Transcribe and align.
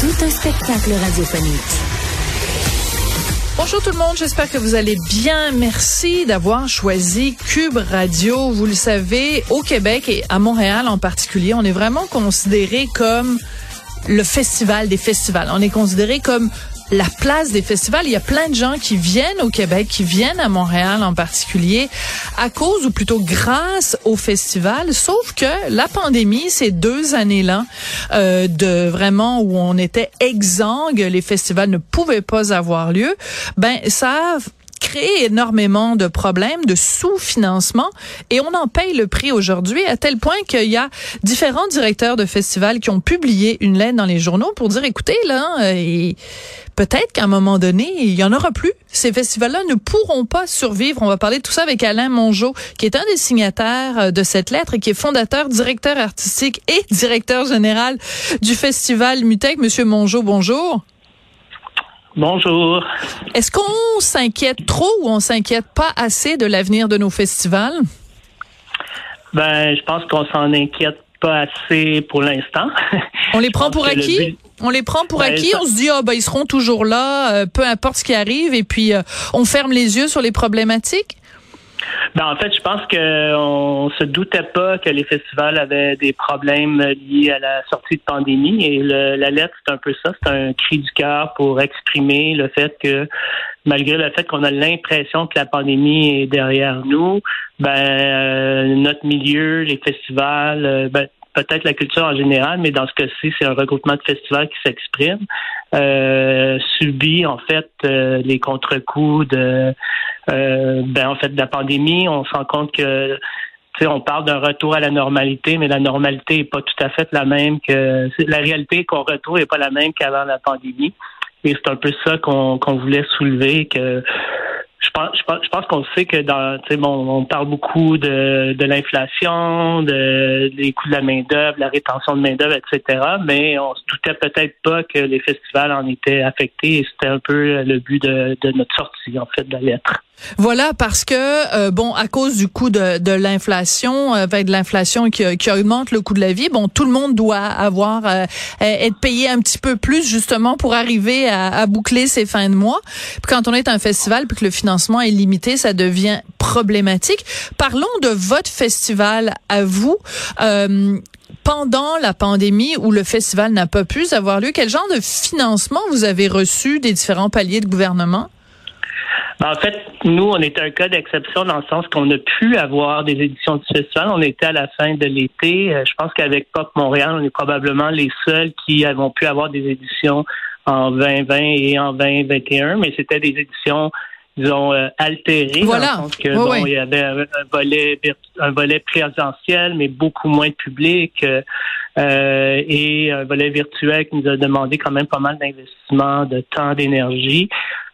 Tout 0.00 0.24
un 0.24 0.30
spectacle 0.30 0.94
radiophonique. 0.94 1.60
Bonjour 3.58 3.82
tout 3.82 3.90
le 3.90 3.98
monde, 3.98 4.16
j'espère 4.16 4.50
que 4.50 4.56
vous 4.56 4.74
allez 4.74 4.96
bien. 5.10 5.52
Merci 5.52 6.24
d'avoir 6.24 6.66
choisi 6.70 7.36
Cube 7.36 7.76
Radio. 7.76 8.50
Vous 8.50 8.64
le 8.64 8.72
savez, 8.72 9.44
au 9.50 9.60
Québec 9.60 10.08
et 10.08 10.24
à 10.30 10.38
Montréal 10.38 10.88
en 10.88 10.96
particulier, 10.96 11.52
on 11.52 11.62
est 11.64 11.72
vraiment 11.72 12.06
considéré 12.06 12.88
comme 12.94 13.38
le 14.08 14.24
festival 14.24 14.88
des 14.88 14.96
festivals. 14.96 15.50
On 15.52 15.60
est 15.60 15.68
considéré 15.68 16.20
comme 16.20 16.48
la 16.90 17.04
place 17.20 17.52
des 17.52 17.62
festivals. 17.62 18.02
Il 18.04 18.10
y 18.10 18.16
a 18.16 18.20
plein 18.20 18.48
de 18.48 18.54
gens 18.54 18.74
qui 18.80 18.96
viennent 18.96 19.40
au 19.42 19.48
Québec, 19.48 19.86
qui 19.88 20.04
viennent 20.04 20.40
à 20.40 20.48
Montréal 20.48 21.02
en 21.02 21.14
particulier, 21.14 21.88
à 22.36 22.50
cause 22.50 22.86
ou 22.86 22.90
plutôt 22.90 23.20
grâce 23.20 23.96
au 24.04 24.16
festival. 24.16 24.92
Sauf 24.92 25.32
que 25.34 25.70
la 25.70 25.88
pandémie, 25.88 26.50
ces 26.50 26.70
deux 26.70 27.14
années-là, 27.14 27.64
euh, 28.12 28.48
de 28.48 28.88
vraiment 28.88 29.40
où 29.40 29.56
on 29.56 29.76
était 29.78 30.10
exsangue, 30.20 30.98
les 30.98 31.22
festivals 31.22 31.70
ne 31.70 31.78
pouvaient 31.78 32.22
pas 32.22 32.52
avoir 32.52 32.92
lieu, 32.92 33.16
ben 33.56 33.78
ça 33.88 34.38
créé 34.90 35.26
énormément 35.26 35.94
de 35.94 36.08
problèmes 36.08 36.64
de 36.64 36.74
sous-financement 36.74 37.88
et 38.28 38.40
on 38.40 38.52
en 38.54 38.66
paye 38.66 38.92
le 38.92 39.06
prix 39.06 39.30
aujourd'hui 39.30 39.84
à 39.84 39.96
tel 39.96 40.16
point 40.16 40.34
qu'il 40.48 40.68
y 40.68 40.76
a 40.76 40.90
différents 41.22 41.68
directeurs 41.68 42.16
de 42.16 42.26
festivals 42.26 42.80
qui 42.80 42.90
ont 42.90 42.98
publié 42.98 43.56
une 43.60 43.78
lettre 43.78 43.96
dans 43.96 44.04
les 44.04 44.18
journaux 44.18 44.52
pour 44.56 44.68
dire 44.68 44.82
écoutez 44.82 45.16
là 45.28 45.58
euh, 45.60 46.12
peut-être 46.74 47.12
qu'à 47.12 47.22
un 47.22 47.28
moment 47.28 47.60
donné 47.60 47.88
il 48.00 48.14
y 48.14 48.24
en 48.24 48.32
aura 48.32 48.50
plus. 48.50 48.72
Ces 48.88 49.12
festivals-là 49.12 49.60
ne 49.68 49.76
pourront 49.76 50.24
pas 50.24 50.48
survivre. 50.48 51.02
On 51.02 51.06
va 51.06 51.18
parler 51.18 51.36
de 51.36 51.42
tout 51.42 51.52
ça 51.52 51.62
avec 51.62 51.84
Alain 51.84 52.08
Mongeau 52.08 52.52
qui 52.76 52.86
est 52.86 52.96
un 52.96 53.04
des 53.12 53.16
signataires 53.16 53.98
euh, 53.98 54.10
de 54.10 54.24
cette 54.24 54.50
lettre 54.50 54.74
et 54.74 54.80
qui 54.80 54.90
est 54.90 54.94
fondateur 54.94 55.48
directeur 55.48 55.98
artistique 55.98 56.62
et 56.66 56.84
directeur 56.92 57.46
général 57.46 57.96
du 58.42 58.56
festival 58.56 59.24
Mutec. 59.24 59.58
Monsieur 59.58 59.84
Mongeau 59.84 60.24
bonjour 60.24 60.84
Bonjour. 62.16 62.84
Est-ce 63.34 63.50
qu'on 63.50 64.00
s'inquiète 64.00 64.66
trop 64.66 64.90
ou 65.02 65.08
on 65.08 65.20
s'inquiète 65.20 65.66
pas 65.74 65.92
assez 65.96 66.36
de 66.36 66.46
l'avenir 66.46 66.88
de 66.88 66.96
nos 66.96 67.10
festivals? 67.10 67.78
Ben, 69.32 69.76
je 69.76 69.82
pense 69.84 70.02
qu'on 70.10 70.26
s'en 70.26 70.52
inquiète 70.52 70.98
pas 71.20 71.42
assez 71.42 72.00
pour 72.02 72.22
l'instant. 72.22 72.68
On 73.34 73.38
les 73.38 73.50
prend 73.50 73.70
pour 73.70 73.86
acquis? 73.86 74.36
On 74.60 74.70
les 74.70 74.82
prend 74.82 75.06
pour 75.06 75.20
ben, 75.20 75.32
acquis, 75.32 75.52
on 75.60 75.64
se 75.64 75.76
dit 75.76 75.88
ah 75.88 76.02
ben 76.02 76.14
ils 76.14 76.22
seront 76.22 76.46
toujours 76.46 76.84
là, 76.84 77.32
euh, 77.34 77.46
peu 77.46 77.64
importe 77.64 77.96
ce 77.96 78.04
qui 78.04 78.14
arrive, 78.14 78.54
et 78.54 78.64
puis 78.64 78.92
euh, 78.92 79.02
on 79.32 79.44
ferme 79.44 79.70
les 79.70 79.96
yeux 79.96 80.08
sur 80.08 80.20
les 80.20 80.32
problématiques? 80.32 81.16
Ben, 82.14 82.26
en 82.26 82.36
fait, 82.36 82.52
je 82.54 82.60
pense 82.60 82.82
qu'on 82.82 83.90
se 83.98 84.04
doutait 84.04 84.42
pas 84.42 84.78
que 84.78 84.90
les 84.90 85.04
festivals 85.04 85.58
avaient 85.58 85.96
des 85.96 86.12
problèmes 86.12 86.80
liés 86.80 87.30
à 87.30 87.38
la 87.38 87.62
sortie 87.70 87.96
de 87.96 88.02
pandémie. 88.02 88.64
Et 88.64 88.82
la 88.82 89.30
lettre, 89.30 89.54
c'est 89.64 89.72
un 89.72 89.78
peu 89.78 89.94
ça. 90.04 90.12
C'est 90.22 90.30
un 90.30 90.52
cri 90.52 90.78
du 90.78 90.90
cœur 90.92 91.34
pour 91.34 91.60
exprimer 91.60 92.34
le 92.34 92.48
fait 92.48 92.76
que, 92.82 93.08
malgré 93.64 93.96
le 93.96 94.10
fait 94.10 94.24
qu'on 94.24 94.42
a 94.42 94.50
l'impression 94.50 95.26
que 95.26 95.38
la 95.38 95.46
pandémie 95.46 96.22
est 96.22 96.26
derrière 96.26 96.84
nous, 96.84 97.20
ben 97.58 97.70
euh, 97.70 98.74
notre 98.74 99.04
milieu, 99.06 99.62
les 99.62 99.80
festivals, 99.84 100.64
euh, 100.64 100.88
ben, 100.88 101.06
peut-être 101.34 101.64
la 101.64 101.74
culture 101.74 102.04
en 102.04 102.16
général, 102.16 102.60
mais 102.60 102.70
dans 102.70 102.86
ce 102.86 102.92
cas-ci, 102.94 103.32
c'est 103.38 103.46
un 103.46 103.54
regroupement 103.54 103.94
de 103.94 104.02
festivals 104.06 104.48
qui 104.48 104.56
s'exprime, 104.64 105.26
euh, 105.74 106.58
subit 106.78 107.26
en 107.26 107.38
fait 107.38 107.70
euh, 107.84 108.20
les 108.24 108.38
contre-coups 108.38 109.28
de, 109.28 109.74
euh, 110.30 110.82
ben, 110.84 111.08
en 111.08 111.16
fait, 111.16 111.28
de 111.28 111.38
la 111.38 111.46
pandémie. 111.46 112.08
On 112.08 112.24
se 112.24 112.30
rend 112.30 112.44
compte 112.44 112.72
que 112.72 113.18
on 113.82 114.00
parle 114.00 114.26
d'un 114.26 114.40
retour 114.40 114.74
à 114.74 114.80
la 114.80 114.90
normalité, 114.90 115.56
mais 115.56 115.66
la 115.66 115.80
normalité 115.80 116.38
n'est 116.38 116.44
pas 116.44 116.60
tout 116.60 116.84
à 116.84 116.90
fait 116.90 117.08
la 117.12 117.24
même 117.24 117.60
que 117.60 118.10
la 118.26 118.38
réalité 118.38 118.84
qu'on 118.84 119.04
retrouve 119.04 119.38
n'est 119.38 119.46
pas 119.46 119.56
la 119.56 119.70
même 119.70 119.94
qu'avant 119.94 120.24
la 120.24 120.38
pandémie. 120.38 120.92
Et 121.44 121.54
c'est 121.54 121.70
un 121.70 121.76
peu 121.76 121.90
ça 122.04 122.18
qu'on 122.18 122.58
voulait 122.58 123.04
soulever, 123.16 123.66
que 123.66 124.04
je 124.90 125.22
pense, 125.24 125.40
je 125.44 125.48
pense, 125.48 125.66
qu'on 125.66 125.84
sait 125.94 126.04
que 126.04 126.18
dans, 126.18 126.58
bon, 126.78 127.18
on 127.18 127.24
parle 127.24 127.46
beaucoup 127.46 127.96
de, 127.98 128.52
de 128.52 128.64
l'inflation, 128.64 129.82
de, 129.82 130.50
des 130.56 130.72
coûts 130.72 130.88
de 130.88 130.94
la 130.94 131.02
main 131.02 131.22
d'œuvre, 131.28 131.58
la 131.58 131.68
rétention 131.68 132.16
de 132.16 132.20
main 132.20 132.34
d'œuvre, 132.34 132.56
etc. 132.56 133.00
Mais 133.24 133.58
on 133.58 133.74
se 133.74 133.82
doutait 133.88 134.14
peut-être 134.14 134.56
pas 134.62 134.82
que 134.82 134.98
les 134.98 135.20
festivals 135.20 135.72
en 135.72 135.86
étaient 135.86 136.22
affectés. 136.22 136.78
Et 136.78 136.86
c'était 136.90 137.08
un 137.08 137.18
peu 137.18 137.62
le 137.62 137.78
but 137.78 138.02
de, 138.02 138.36
de 138.40 138.52
notre 138.52 138.74
sortie, 138.74 139.18
en 139.18 139.26
fait, 139.26 139.44
de 139.44 139.52
la 139.52 139.60
lettre. 139.60 140.02
Voilà, 140.38 140.72
parce 140.76 141.04
que 141.04 141.14
euh, 141.54 141.70
bon, 141.70 141.94
à 141.94 142.08
cause 142.08 142.36
du 142.36 142.48
coût 142.48 142.70
de, 142.70 142.98
de 142.98 143.12
l'inflation, 143.12 144.14
euh, 144.14 144.26
de 144.26 144.50
l'inflation 144.50 145.10
qui, 145.10 145.36
qui, 145.36 145.50
augmente 145.50 145.90
le 145.90 146.00
coût 146.00 146.14
de 146.14 146.20
la 146.20 146.32
vie, 146.32 146.48
bon, 146.48 146.68
tout 146.68 146.84
le 146.84 146.90
monde 146.90 147.14
doit 147.14 147.38
avoir 147.38 148.06
euh, 148.06 148.26
être 148.60 148.98
payé 149.00 149.28
un 149.28 149.38
petit 149.40 149.58
peu 149.58 149.76
plus 149.76 150.06
justement 150.06 150.56
pour 150.56 150.74
arriver 150.74 151.28
à, 151.28 151.48
à, 151.48 151.66
boucler 151.66 152.06
ses 152.06 152.26
fins 152.26 152.48
de 152.48 152.54
mois. 152.54 152.80
Puis 152.84 153.28
quand 153.28 153.48
on 153.48 153.54
est 153.54 153.68
un 153.68 153.78
festival 153.78 154.26
puis 154.26 154.36
que 154.36 154.44
le 154.44 154.50
financement 154.50 155.00
est 155.00 155.10
limité, 155.10 155.56
ça 155.56 155.72
devient 155.72 156.20
problématique. 156.38 157.24
Parlons 157.56 157.86
de 158.02 158.08
votre 158.08 158.50
festival 158.50 159.34
à 159.48 159.64
vous. 159.64 159.96
Euh, 160.40 160.98
pendant 161.44 161.96
la 161.98 162.12
pandémie 162.12 162.76
où 162.76 162.90
le 162.90 163.04
festival 163.04 163.52
n'a 163.52 163.66
pas 163.66 163.84
pu 163.84 164.06
avoir 164.12 164.40
lieu, 164.40 164.50
quel 164.52 164.68
genre 164.68 164.86
de 164.94 165.00
financement 165.00 165.80
vous 165.90 166.04
avez 166.04 166.28
reçu 166.28 166.80
des 166.80 166.92
différents 166.92 167.30
paliers 167.30 167.60
de 167.60 167.68
gouvernement? 167.68 168.28
En 169.42 169.54
fait, 169.54 169.74
nous, 170.04 170.24
on 170.24 170.38
était 170.38 170.60
un 170.60 170.70
cas 170.70 170.88
d'exception 170.88 171.44
dans 171.44 171.56
le 171.56 171.64
sens 171.70 171.86
qu'on 171.88 172.10
a 172.10 172.18
pu 172.18 172.56
avoir 172.56 173.04
des 173.04 173.12
éditions 173.12 173.56
du 173.56 173.64
festival. 173.74 174.08
On 174.12 174.20
était 174.20 174.46
à 174.46 174.52
la 174.52 174.68
fin 174.78 174.94
de 174.94 175.06
l'été. 175.06 175.74
Euh, 175.74 175.84
je 175.86 175.92
pense 175.96 176.12
qu'avec 176.12 176.52
Pop 176.52 176.70
Montréal, 176.76 177.12
on 177.12 177.24
est 177.24 177.30
probablement 177.30 177.88
les 177.88 178.10
seuls 178.26 178.52
qui 178.66 178.84
avons 178.84 179.10
pu 179.10 179.24
avoir 179.24 179.48
des 179.48 179.60
éditions 179.60 180.26
en 180.66 180.90
2020 180.90 181.38
et 181.38 181.78
en 181.78 181.94
2021, 181.94 182.76
mais 182.76 182.92
c'était 182.96 183.20
des 183.20 183.28
éditions 183.28 183.90
disons 184.36 184.72
euh, 184.72 184.88
altérées 184.98 185.62
voilà. 185.64 185.96
dans 185.96 186.02
le 186.02 186.08
sens 186.08 186.16
que 186.16 186.34
bon, 186.34 186.54
il 186.54 186.72
y 186.72 186.76
avait 186.76 187.02
un 187.02 187.26
volet 187.50 188.00
un 188.38 188.52
volet 188.52 188.78
présentiel 188.78 189.74
mais 189.74 189.88
beaucoup 189.88 190.28
moins 190.28 190.48
de 190.48 190.54
public 190.54 191.24
euh, 191.24 191.42
et 192.68 193.10
un 193.10 193.24
volet 193.24 193.50
virtuel 193.50 194.08
qui 194.08 194.16
nous 194.16 194.30
a 194.30 194.36
demandé 194.36 194.78
quand 194.78 194.92
même 194.92 195.08
pas 195.08 195.18
mal 195.18 195.36
d'investissement 195.38 196.26
de 196.26 196.42
temps 196.42 196.74
d'énergie 196.74 197.48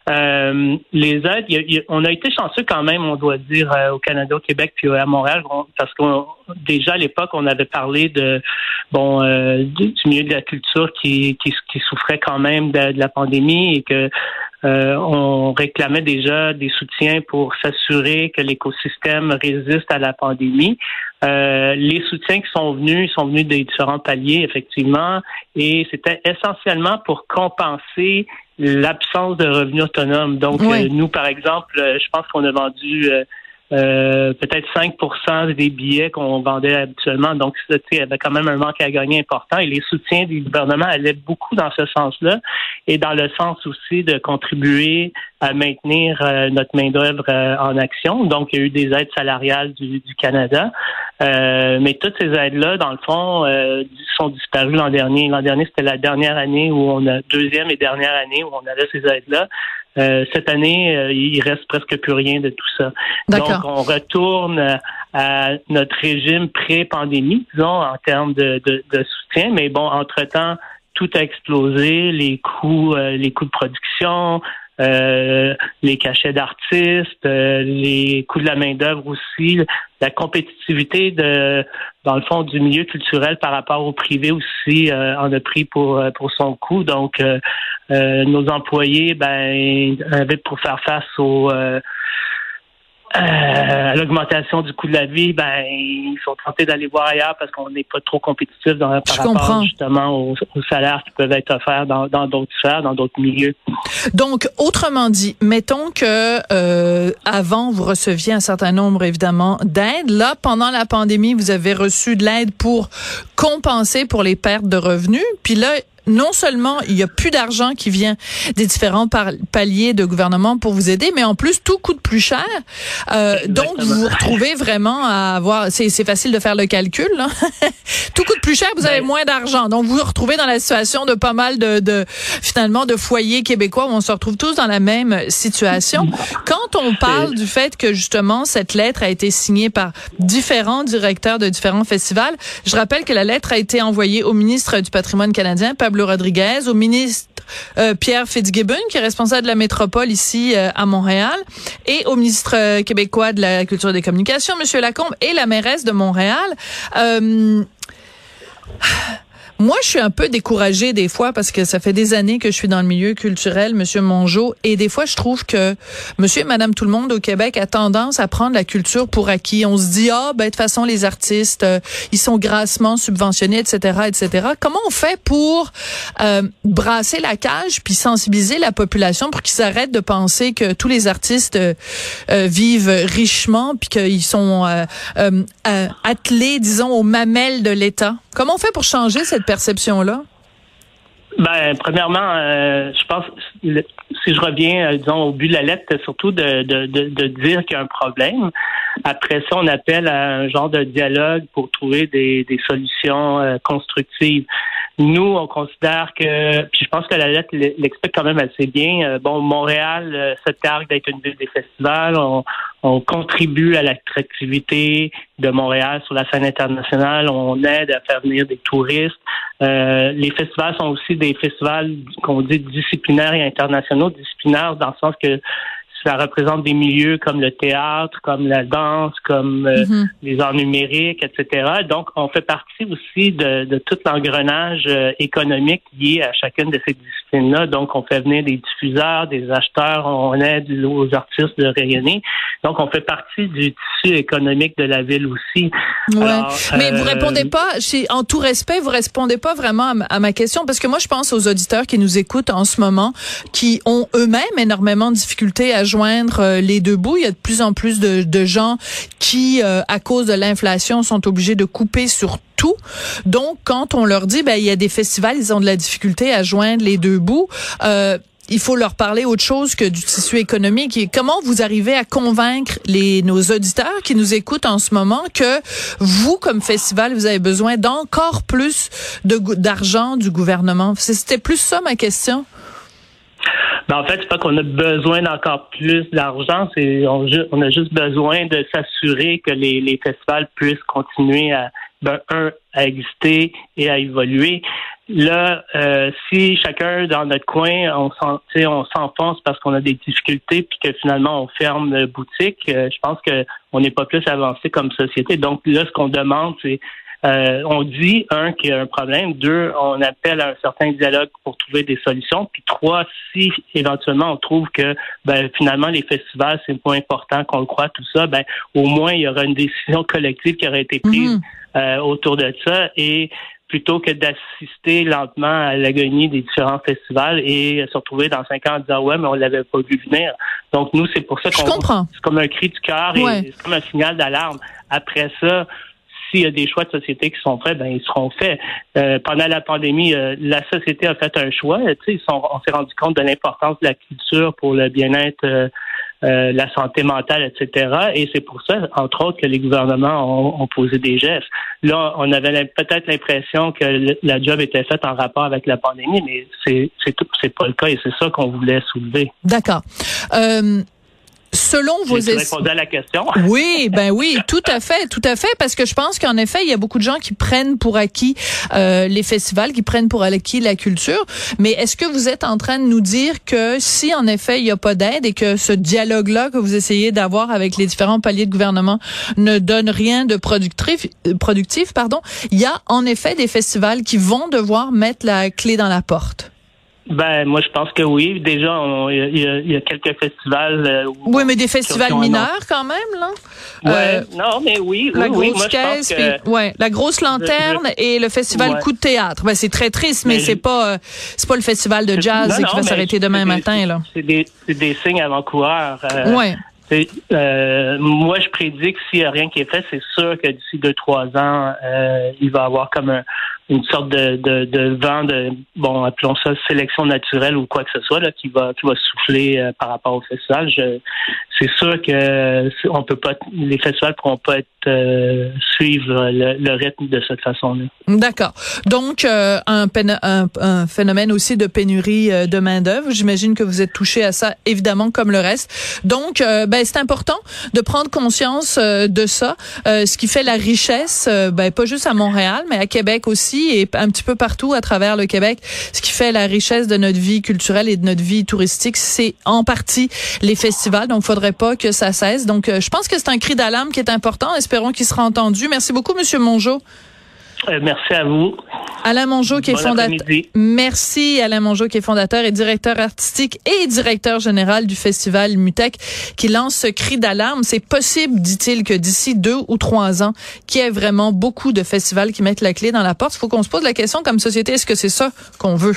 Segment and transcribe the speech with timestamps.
[0.09, 4.37] euh, les aides, on a été chanceux quand même, on doit dire, euh, au Canada,
[4.37, 5.43] au Québec, puis à Montréal,
[5.77, 6.03] parce que
[6.65, 8.41] déjà à l'époque, on avait parlé de
[8.91, 11.37] bon euh, du, milieu de la culture qui,
[11.89, 14.09] souffrait quand même de, la pandémie et que
[14.63, 20.77] on réclamait déjà des soutiens pour s'assurer que l'écosystème résiste à la pandémie.
[21.21, 25.21] les soutiens qui sont venus sont venus des différents paliers, effectivement,
[25.55, 28.27] et c'était essentiellement pour compenser
[28.59, 30.37] l'absence de revenus autonomes.
[30.37, 33.23] Donc, euh, nous, par exemple, euh, je pense qu'on a vendu euh,
[33.73, 37.35] euh, peut-être 5% des billets qu'on vendait habituellement.
[37.35, 39.57] Donc, il y avait quand même un manque à gagner important.
[39.57, 42.39] Et les soutiens du gouvernement allaient beaucoup dans ce sens-là
[42.87, 48.23] et dans le sens aussi de contribuer à maintenir euh, notre main-d'œuvre euh, en action.
[48.25, 50.71] Donc, il y a eu des aides salariales du, du Canada.
[51.19, 53.45] mais toutes ces aides-là, dans le fond,
[54.17, 55.27] sont disparues l'an dernier.
[55.27, 58.65] L'an dernier, c'était la dernière année où on a, deuxième et dernière année où on
[58.67, 59.47] avait ces aides-là.
[59.97, 62.93] Euh, cette année, euh, il reste presque plus rien de tout ça.
[63.29, 64.79] Donc, on retourne
[65.13, 69.51] à notre régime pré-pandémie, disons, en termes de, de, soutien.
[69.53, 70.57] Mais bon, entre-temps,
[70.93, 74.41] tout a explosé, les coûts, les coûts de production,
[74.79, 79.59] euh, les cachets d'artistes, euh, les coûts de la main d'œuvre aussi,
[80.01, 81.65] la compétitivité de
[82.03, 85.65] dans le fond du milieu culturel par rapport au privé aussi euh, en a pris
[85.65, 86.83] pour pour son coût.
[86.83, 87.21] Donc
[87.89, 91.51] nos employés ben avaient pour faire face aux
[93.15, 97.35] euh, à l'augmentation du coût de la vie, ben ils sont tentés d'aller voir ailleurs
[97.39, 100.35] parce qu'on n'est pas trop compétitif dans, par rapport justement aux,
[100.69, 103.55] salaires qui peuvent être offerts dans d'autres sphères, dans d'autres milieux.
[104.13, 110.09] Donc, autrement dit, mettons que euh, avant vous receviez un certain nombre évidemment d'aides.
[110.09, 112.89] Là, pendant la pandémie, vous avez reçu de l'aide pour
[113.35, 115.23] compenser pour les pertes de revenus.
[115.43, 115.69] Puis là,
[116.07, 118.15] non seulement il y a plus d'argent qui vient
[118.55, 119.07] des différents
[119.51, 122.45] paliers de gouvernement pour vous aider, mais en plus tout coûte plus cher.
[123.11, 127.09] Euh, donc vous vous retrouvez vraiment à avoir, c'est facile de faire le calcul.
[127.17, 127.27] Là.
[128.15, 129.67] tout coûte plus cher, vous avez moins d'argent.
[129.67, 133.43] Donc vous vous retrouvez dans la situation de pas mal de, de finalement de foyers
[133.43, 136.07] québécois où on se retrouve tous dans la même situation.
[136.45, 141.39] Quand on parle du fait que justement cette lettre a été signée par différents directeurs
[141.39, 145.33] de différents festivals, je rappelle que la lettre a été envoyée au ministre du patrimoine
[145.33, 147.27] canadien, Pablo Rodriguez, au ministre
[147.77, 151.37] euh, Pierre Fitzgibbon, qui est responsable de la métropole ici euh, à Montréal,
[151.85, 155.45] et au ministre euh, québécois de la Culture et des Communications, Monsieur Lacombe, et la
[155.45, 156.55] mairesse de Montréal.
[159.59, 162.51] Moi, je suis un peu découragée des fois parce que ça fait des années que
[162.51, 165.75] je suis dans le milieu culturel, Monsieur Mongeau, et des fois, je trouve que
[166.19, 169.29] Monsieur et Madame tout le monde au Québec a tendance à prendre la culture pour
[169.29, 169.65] acquis.
[169.65, 171.79] On se dit ah ben de toute façon les artistes euh,
[172.11, 174.49] ils sont grassement subventionnés, etc., etc.
[174.59, 175.71] Comment on fait pour
[176.21, 180.87] euh, brasser la cage puis sensibiliser la population pour qu'ils arrêtent de penser que tous
[180.87, 181.73] les artistes euh,
[182.29, 184.65] vivent richement puis qu'ils sont
[186.03, 188.15] attelés, disons, aux mamelles de l'État?
[188.37, 190.21] Comment on fait pour changer cette perception-là?
[191.39, 193.25] Ben, premièrement, euh, je pense,
[193.63, 196.61] si je reviens, euh, disons, au but de la lettre, c'est surtout de,
[197.25, 198.51] dire qu'il y a un problème.
[199.03, 204.45] Après ça, on appelle à un genre de dialogue pour trouver des, solutions euh, constructives.
[204.99, 209.17] Nous, on considère que, puis je pense que la lettre l'explique quand même assez bien.
[209.19, 212.17] Bon, Montréal se targue d'être une ville des festivals.
[212.17, 212.43] On,
[212.87, 217.29] on contribue à l'attractivité de Montréal sur la scène internationale.
[217.29, 219.19] On aide à faire venir des touristes.
[219.61, 221.91] Euh, les festivals sont aussi des festivals
[222.23, 224.09] qu'on dit disciplinaires et internationaux.
[224.09, 225.39] Disciplinaires dans le sens que
[226.05, 230.07] ça représente des milieux comme le théâtre, comme la danse, comme euh, mm-hmm.
[230.23, 231.83] les arts numériques, etc.
[231.89, 236.79] Donc, on fait partie aussi de, de tout l'engrenage euh, économique lié à chacune de
[236.87, 237.67] ces disciplines-là.
[237.67, 242.21] Donc, on fait venir des diffuseurs, des acheteurs, on aide aux artistes de rayonner.
[242.63, 245.71] Donc, on fait partie du tissu économique de la ville aussi.
[246.15, 246.41] Ouais.
[246.77, 247.67] Mais vous euh, répondez pas,
[248.09, 251.33] en tout respect, vous répondez pas vraiment à ma question parce que moi, je pense
[251.33, 253.13] aux auditeurs qui nous écoutent en ce moment,
[253.51, 257.17] qui ont eux-mêmes énormément de difficultés à joindre euh, les deux bouts.
[257.17, 258.77] Il y a de plus en plus de, gens
[259.17, 262.75] qui, euh, à cause de l'inflation, sont obligés de couper sur tout.
[263.25, 265.75] Donc, quand on leur dit, ben, il y a des festivals, ils ont de la
[265.75, 267.47] difficulté à joindre les deux bouts.
[267.83, 268.19] Euh,
[268.49, 270.95] il faut leur parler autre chose que du tissu économique.
[270.97, 275.23] Et comment vous arrivez à convaincre les nos auditeurs qui nous écoutent en ce moment
[275.33, 275.59] que
[275.99, 278.89] vous, comme festival, vous avez besoin d'encore plus
[279.25, 280.93] d'argent du gouvernement?
[280.97, 282.45] C'était plus ça ma question.
[283.87, 287.69] Ben, en fait, c'est pas qu'on a besoin d'encore plus d'argent, c'est on, on, a
[287.69, 293.53] juste besoin de s'assurer que les, les festivals puissent continuer à ben, un, à exister
[293.77, 294.61] et à évoluer.
[295.09, 298.11] Là, euh, si chacun dans notre coin, on
[298.55, 302.97] on s'enfonce parce qu'on a des difficultés, puis que finalement on ferme boutique, euh, je
[303.01, 305.37] pense que on n'est pas plus avancé comme société.
[305.37, 306.81] Donc là, ce qu'on demande, c'est
[307.27, 309.33] euh, on dit, un, qu'il y a un problème.
[309.33, 312.49] Deux, on appelle à un certain dialogue pour trouver des solutions.
[312.51, 313.03] Puis trois,
[313.33, 317.89] si éventuellement on trouve que ben, finalement les festivals, c'est moins important qu'on le croit,
[317.89, 318.43] tout ça, ben
[318.73, 321.41] au moins il y aura une décision collective qui aurait été prise mhm.
[321.75, 322.91] euh, autour de ça.
[322.95, 323.29] Et
[323.67, 328.75] plutôt que d'assister lentement à l'agonie des différents festivals et se retrouver dans cinq ans
[328.75, 330.33] en disant ouais mais on l'avait pas vu venir.
[330.71, 333.73] Donc nous c'est pour ça qu'on c'est comme un cri du cœur et c'est comme
[333.73, 334.59] un signal d'alarme.
[334.89, 335.67] Après ça,
[336.29, 338.59] s'il y a des choix de société qui sont faits, ben ils seront faits.
[338.97, 341.79] Euh, pendant la pandémie, euh, la société a fait un choix.
[341.79, 345.69] On s'est rendu compte de l'importance de la culture pour le bien-être, euh,
[346.21, 348.11] la santé mentale, etc.
[348.15, 351.47] Et c'est pour ça, entre autres, que les gouvernements ont, posé des gestes.
[351.83, 356.21] Là, on avait peut-être l'impression que la job était faite en rapport avec la pandémie,
[356.25, 356.89] mais c'est
[357.57, 359.31] pas le cas et c'est ça qu'on voulait soulever.
[359.43, 359.81] D'accord
[361.57, 363.25] selon vos répondu à la question.
[363.47, 366.59] Oui, ben oui, tout à fait, tout à fait, parce que je pense qu'en effet,
[366.63, 368.35] il y a beaucoup de gens qui prennent pour acquis
[368.73, 371.25] euh, les festivals, qui prennent pour acquis la culture.
[371.59, 374.63] Mais est-ce que vous êtes en train de nous dire que si en effet il
[374.63, 378.19] n'y a pas d'aide et que ce dialogue-là que vous essayez d'avoir avec les différents
[378.19, 378.99] paliers de gouvernement
[379.37, 381.07] ne donne rien de productif,
[381.39, 382.21] productif, pardon,
[382.51, 386.01] il y a en effet des festivals qui vont devoir mettre la clé dans la
[386.01, 386.51] porte?
[387.09, 388.39] Ben, moi, je pense que oui.
[388.39, 390.85] Déjà, il y, a quelques festivals.
[390.85, 393.29] Euh, oui, mais des festivals mineurs quand même, là?
[393.83, 395.11] Ouais, euh, non, mais oui.
[395.13, 396.13] La oui, grosse caisse,
[396.45, 399.43] ouais, la grosse lanterne et le festival Coup de théâtre.
[399.43, 400.97] Ben, c'est très triste, mais, c'est pas, euh,
[401.35, 404.01] c'est pas le festival de jazz qui va s'arrêter demain matin, là.
[404.13, 405.99] C'est des, des, signes avant-coureurs.
[406.27, 406.55] ouais.
[406.91, 410.49] Euh, moi, je prédis que s'il n'y a rien qui est fait, c'est sûr que
[410.49, 413.23] d'ici deux, trois ans, euh, il va y avoir comme un,
[413.69, 418.01] une sorte de, de, vent de, bon, appelons ça sélection naturelle ou quoi que ce
[418.01, 420.69] soit, là, qui va, souffler euh, par rapport au festival.
[421.59, 424.67] c'est sûr que on peut pas, les festivals pourront pas être
[425.75, 427.85] suivre le, rythme de cette façon-là.
[428.07, 428.53] D'accord.
[428.85, 433.11] Donc un, un, phénomène aussi de pénurie de main d'œuvre.
[433.11, 436.01] J'imagine que vous êtes touché à ça, évidemment, comme le reste.
[436.05, 437.37] Donc, ben c'est important
[437.73, 439.55] de prendre conscience de ça,
[439.85, 443.89] ce qui fait la richesse, ben pas juste à Montréal, mais à Québec aussi et
[443.93, 445.59] un petit peu partout à travers le Québec.
[445.93, 449.35] Ce qui fait la richesse de notre vie culturelle et de notre vie touristique, c'est
[449.45, 450.09] en partie
[450.41, 451.07] les festivals.
[451.07, 452.45] Donc, faudrait pas que ça cesse.
[452.45, 454.53] Donc, euh, je pense que c'est un cri d'alarme qui est important.
[454.55, 455.67] Espérons qu'il sera entendu.
[455.67, 456.81] Merci beaucoup, Monsieur Mongeau.
[457.69, 458.55] Euh, merci à vous.
[459.03, 460.17] Alain Mongeau qui est fondateur.
[460.55, 465.97] Merci Alain Mongeau qui est fondateur et directeur artistique et directeur général du festival Mutec
[466.35, 467.63] qui lance ce cri d'alarme.
[467.63, 470.33] C'est possible, dit-il, que d'ici deux ou trois ans,
[470.65, 473.35] qu'il y ait vraiment beaucoup de festivals qui mettent la clé dans la porte.
[473.35, 475.95] Il faut qu'on se pose la question comme société, est-ce que c'est ça qu'on veut?